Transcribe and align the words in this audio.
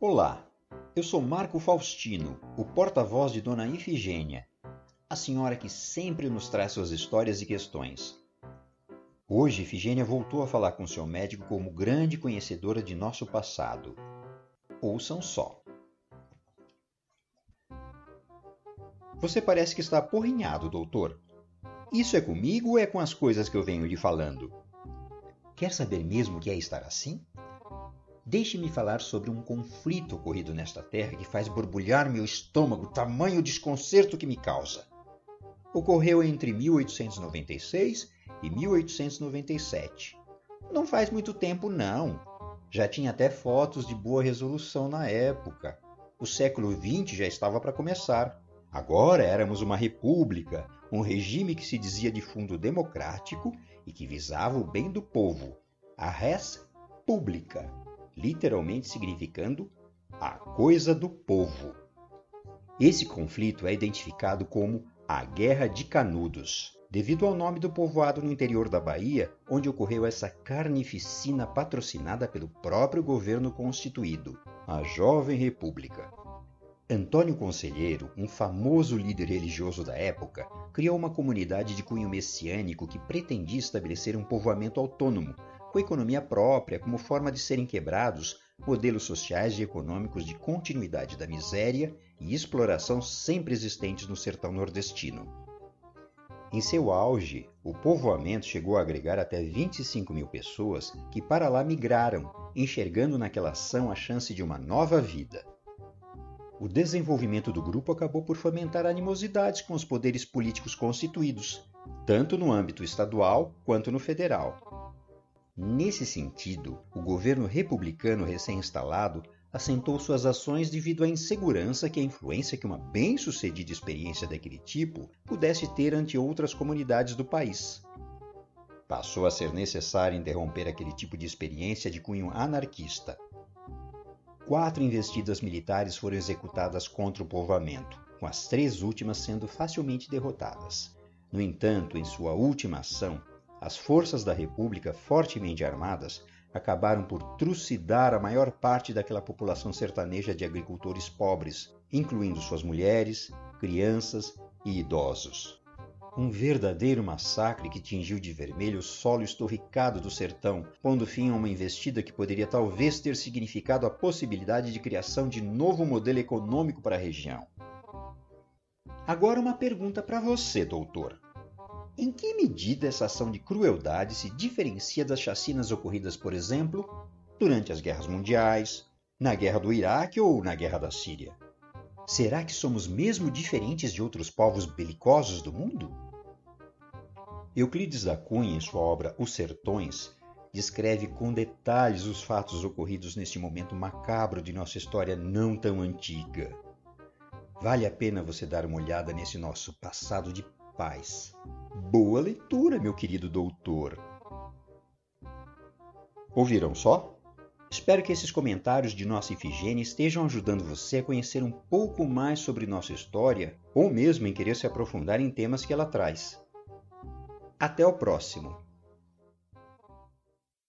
Olá, 0.00 0.48
eu 0.94 1.02
sou 1.02 1.20
Marco 1.20 1.58
Faustino, 1.58 2.38
o 2.56 2.64
porta-voz 2.64 3.32
de 3.32 3.42
Dona 3.42 3.66
Ifigênia, 3.66 4.46
a 5.10 5.16
senhora 5.16 5.56
que 5.56 5.68
sempre 5.68 6.30
nos 6.30 6.48
traz 6.48 6.70
suas 6.70 6.92
histórias 6.92 7.42
e 7.42 7.46
questões. 7.46 8.16
Hoje, 9.28 9.62
Ifigênia 9.62 10.04
voltou 10.04 10.40
a 10.40 10.46
falar 10.46 10.70
com 10.70 10.86
seu 10.86 11.04
médico 11.04 11.48
como 11.48 11.72
grande 11.72 12.16
conhecedora 12.16 12.80
de 12.80 12.94
nosso 12.94 13.26
passado. 13.26 13.96
Ouçam 14.80 15.20
só. 15.20 15.60
Você 19.16 19.42
parece 19.42 19.74
que 19.74 19.80
está 19.80 19.98
aporrinhado, 19.98 20.70
doutor. 20.70 21.18
Isso 21.92 22.16
é 22.16 22.20
comigo 22.20 22.68
ou 22.68 22.78
é 22.78 22.86
com 22.86 23.00
as 23.00 23.12
coisas 23.12 23.48
que 23.48 23.56
eu 23.56 23.64
venho 23.64 23.84
lhe 23.84 23.96
falando? 23.96 24.52
Quer 25.56 25.72
saber 25.72 26.04
mesmo 26.04 26.38
o 26.38 26.40
que 26.40 26.50
é 26.50 26.54
estar 26.54 26.84
assim? 26.84 27.20
Deixe-me 28.30 28.68
falar 28.68 29.00
sobre 29.00 29.30
um 29.30 29.40
conflito 29.40 30.16
ocorrido 30.16 30.52
nesta 30.52 30.82
terra 30.82 31.16
que 31.16 31.24
faz 31.24 31.48
borbulhar 31.48 32.12
meu 32.12 32.22
estômago, 32.22 32.88
tamanho 32.88 33.40
desconcerto 33.40 34.18
que 34.18 34.26
me 34.26 34.36
causa. 34.36 34.86
Ocorreu 35.72 36.22
entre 36.22 36.52
1896 36.52 38.12
e 38.42 38.50
1897. 38.50 40.14
Não 40.70 40.86
faz 40.86 41.08
muito 41.08 41.32
tempo, 41.32 41.70
não. 41.70 42.20
Já 42.70 42.86
tinha 42.86 43.12
até 43.12 43.30
fotos 43.30 43.86
de 43.86 43.94
boa 43.94 44.22
resolução 44.22 44.90
na 44.90 45.08
época. 45.08 45.78
O 46.18 46.26
século 46.26 46.70
XX 46.72 47.16
já 47.16 47.26
estava 47.26 47.58
para 47.58 47.72
começar. 47.72 48.38
Agora 48.70 49.24
éramos 49.24 49.62
uma 49.62 49.74
república, 49.74 50.68
um 50.92 51.00
regime 51.00 51.54
que 51.54 51.64
se 51.64 51.78
dizia 51.78 52.12
de 52.12 52.20
fundo 52.20 52.58
democrático 52.58 53.52
e 53.86 53.90
que 53.90 54.06
visava 54.06 54.58
o 54.58 54.64
bem 54.64 54.90
do 54.90 55.00
povo, 55.00 55.56
a 55.96 56.10
res 56.10 56.62
pública, 57.06 57.72
literalmente 58.18 58.88
significando 58.88 59.70
a 60.20 60.32
coisa 60.32 60.94
do 60.94 61.08
povo. 61.08 61.72
Esse 62.80 63.06
conflito 63.06 63.66
é 63.66 63.72
identificado 63.72 64.44
como 64.44 64.84
a 65.06 65.24
Guerra 65.24 65.68
de 65.68 65.84
Canudos, 65.84 66.76
devido 66.90 67.24
ao 67.24 67.34
nome 67.34 67.60
do 67.60 67.70
povoado 67.70 68.20
no 68.20 68.32
interior 68.32 68.68
da 68.68 68.80
Bahia, 68.80 69.32
onde 69.48 69.68
ocorreu 69.68 70.04
essa 70.04 70.28
carnificina 70.28 71.46
patrocinada 71.46 72.26
pelo 72.26 72.48
próprio 72.48 73.02
governo 73.02 73.52
constituído, 73.52 74.38
a 74.66 74.82
Jovem 74.82 75.38
República. 75.38 76.10
Antônio 76.90 77.36
Conselheiro, 77.36 78.10
um 78.16 78.26
famoso 78.26 78.96
líder 78.96 79.28
religioso 79.28 79.84
da 79.84 79.94
época, 79.96 80.48
criou 80.72 80.96
uma 80.96 81.10
comunidade 81.10 81.76
de 81.76 81.82
cunho 81.82 82.08
messiânico 82.08 82.86
que 82.86 82.98
pretendia 82.98 83.58
estabelecer 83.58 84.16
um 84.16 84.24
povoamento 84.24 84.80
autônomo, 84.80 85.34
com 85.72 85.78
economia 85.78 86.20
própria, 86.20 86.78
como 86.78 86.98
forma 86.98 87.30
de 87.30 87.38
serem 87.38 87.66
quebrados 87.66 88.40
modelos 88.66 89.04
sociais 89.04 89.58
e 89.58 89.62
econômicos 89.62 90.24
de 90.24 90.34
continuidade 90.34 91.16
da 91.16 91.26
miséria 91.26 91.94
e 92.20 92.34
exploração 92.34 93.00
sempre 93.00 93.52
existentes 93.52 94.08
no 94.08 94.16
sertão 94.16 94.52
nordestino. 94.52 95.48
Em 96.50 96.62
seu 96.62 96.90
auge, 96.90 97.48
o 97.62 97.74
povoamento 97.74 98.46
chegou 98.46 98.78
a 98.78 98.80
agregar 98.80 99.18
até 99.18 99.42
25 99.42 100.14
mil 100.14 100.26
pessoas 100.26 100.92
que 101.10 101.20
para 101.20 101.48
lá 101.48 101.62
migraram, 101.62 102.32
enxergando 102.56 103.18
naquela 103.18 103.50
ação 103.50 103.90
a 103.90 103.94
chance 103.94 104.32
de 104.32 104.42
uma 104.42 104.56
nova 104.56 105.00
vida. 105.00 105.44
O 106.58 106.66
desenvolvimento 106.66 107.52
do 107.52 107.62
grupo 107.62 107.92
acabou 107.92 108.22
por 108.22 108.36
fomentar 108.36 108.86
animosidades 108.86 109.60
com 109.60 109.74
os 109.74 109.84
poderes 109.84 110.24
políticos 110.24 110.74
constituídos, 110.74 111.62
tanto 112.06 112.36
no 112.36 112.50
âmbito 112.50 112.82
estadual 112.82 113.54
quanto 113.64 113.92
no 113.92 113.98
federal. 113.98 114.67
Nesse 115.60 116.06
sentido, 116.06 116.78
o 116.94 117.02
governo 117.02 117.44
republicano 117.44 118.24
recém-instalado 118.24 119.24
assentou 119.52 119.98
suas 119.98 120.24
ações 120.24 120.70
devido 120.70 121.02
à 121.02 121.08
insegurança 121.08 121.90
que 121.90 121.98
a 121.98 122.02
influência 122.02 122.56
que 122.56 122.64
uma 122.64 122.78
bem-sucedida 122.78 123.72
experiência 123.72 124.28
daquele 124.28 124.58
tipo 124.58 125.10
pudesse 125.24 125.66
ter 125.74 125.96
ante 125.96 126.16
outras 126.16 126.54
comunidades 126.54 127.16
do 127.16 127.24
país. 127.24 127.82
Passou 128.86 129.26
a 129.26 129.32
ser 129.32 129.52
necessário 129.52 130.16
interromper 130.16 130.68
aquele 130.68 130.92
tipo 130.92 131.16
de 131.16 131.26
experiência 131.26 131.90
de 131.90 132.00
cunho 132.00 132.30
anarquista, 132.30 133.18
quatro 134.46 134.80
investidas 134.80 135.40
militares 135.40 135.96
foram 135.96 136.16
executadas 136.16 136.86
contra 136.86 137.24
o 137.24 137.26
povoamento, 137.26 138.00
com 138.20 138.26
as 138.26 138.46
três 138.46 138.80
últimas 138.80 139.18
sendo 139.18 139.48
facilmente 139.48 140.08
derrotadas. 140.08 140.96
No 141.32 141.40
entanto, 141.40 141.98
em 141.98 142.04
sua 142.04 142.32
última 142.32 142.78
ação, 142.78 143.20
as 143.60 143.76
forças 143.76 144.24
da 144.24 144.32
República, 144.32 144.92
fortemente 144.92 145.64
armadas, 145.64 146.22
acabaram 146.52 147.04
por 147.04 147.22
trucidar 147.36 148.14
a 148.14 148.20
maior 148.20 148.50
parte 148.50 148.92
daquela 148.92 149.20
população 149.20 149.72
sertaneja 149.72 150.34
de 150.34 150.44
agricultores 150.44 151.08
pobres, 151.08 151.74
incluindo 151.92 152.40
suas 152.40 152.62
mulheres, 152.62 153.30
crianças 153.58 154.34
e 154.64 154.78
idosos. 154.78 155.58
Um 156.16 156.30
verdadeiro 156.30 157.04
massacre 157.04 157.68
que 157.68 157.80
tingiu 157.80 158.18
de 158.18 158.32
vermelho 158.32 158.80
o 158.80 158.82
solo 158.82 159.22
estorricado 159.22 160.00
do 160.00 160.10
sertão, 160.10 160.66
pondo 160.82 161.06
fim 161.06 161.30
a 161.30 161.34
uma 161.34 161.48
investida 161.48 162.02
que 162.02 162.12
poderia 162.12 162.46
talvez 162.46 162.98
ter 162.98 163.14
significado 163.14 163.86
a 163.86 163.90
possibilidade 163.90 164.72
de 164.72 164.80
criação 164.80 165.28
de 165.28 165.40
novo 165.40 165.86
modelo 165.86 166.18
econômico 166.18 166.82
para 166.82 166.96
a 166.96 166.98
região. 166.98 167.46
Agora 169.06 169.38
uma 169.38 169.54
pergunta 169.54 170.02
para 170.02 170.20
você, 170.20 170.64
doutor. 170.64 171.18
Em 172.00 172.12
que 172.12 172.32
medida 172.34 172.86
essa 172.86 173.06
ação 173.06 173.28
de 173.28 173.40
crueldade 173.40 174.14
se 174.14 174.30
diferencia 174.30 175.04
das 175.04 175.18
chacinas 175.18 175.72
ocorridas, 175.72 176.16
por 176.16 176.32
exemplo, 176.32 176.88
durante 177.40 177.72
as 177.72 177.80
guerras 177.80 178.06
mundiais, 178.06 178.86
na 179.18 179.34
guerra 179.34 179.58
do 179.58 179.72
Iraque 179.72 180.20
ou 180.20 180.40
na 180.44 180.54
guerra 180.54 180.78
da 180.78 180.92
Síria? 180.92 181.34
Será 182.06 182.44
que 182.44 182.52
somos 182.52 182.86
mesmo 182.86 183.32
diferentes 183.32 183.92
de 183.92 184.00
outros 184.00 184.30
povos 184.30 184.64
belicosos 184.64 185.42
do 185.42 185.52
mundo? 185.52 185.92
Euclides 187.56 188.04
da 188.04 188.16
Cunha, 188.16 188.56
em 188.56 188.60
sua 188.60 188.80
obra 188.80 189.16
Os 189.18 189.34
Sertões, 189.34 190.12
descreve 190.52 191.08
com 191.08 191.32
detalhes 191.32 192.04
os 192.04 192.22
fatos 192.22 192.62
ocorridos 192.62 193.16
neste 193.16 193.40
momento 193.40 193.74
macabro 193.74 194.40
de 194.40 194.52
nossa 194.52 194.78
história 194.78 195.16
não 195.16 195.56
tão 195.56 195.80
antiga. 195.80 196.56
Vale 197.60 197.84
a 197.84 197.90
pena 197.90 198.22
você 198.22 198.46
dar 198.46 198.64
uma 198.64 198.76
olhada 198.76 199.12
nesse 199.12 199.36
nosso 199.36 199.72
passado 199.80 200.32
de 200.32 200.46
paz. 200.76 201.34
Boa 201.74 202.20
leitura, 202.20 202.78
meu 202.78 202.94
querido 202.94 203.28
doutor. 203.28 203.98
Ouviram 206.34 206.74
só? 206.74 207.18
Espero 207.70 208.02
que 208.02 208.12
esses 208.12 208.30
comentários 208.30 208.92
de 208.92 209.04
nossa 209.04 209.32
Ifigênia 209.34 209.82
estejam 209.82 210.24
ajudando 210.24 210.64
você 210.64 210.98
a 210.98 211.02
conhecer 211.02 211.42
um 211.42 211.50
pouco 211.50 212.06
mais 212.06 212.40
sobre 212.40 212.66
nossa 212.66 212.92
história 212.92 213.58
ou 213.74 213.90
mesmo 213.90 214.26
em 214.26 214.32
querer 214.32 214.56
se 214.56 214.66
aprofundar 214.66 215.20
em 215.20 215.30
temas 215.30 215.66
que 215.66 215.72
ela 215.72 215.84
traz. 215.84 216.40
Até 217.60 217.86
o 217.86 217.92
próximo! 217.92 218.67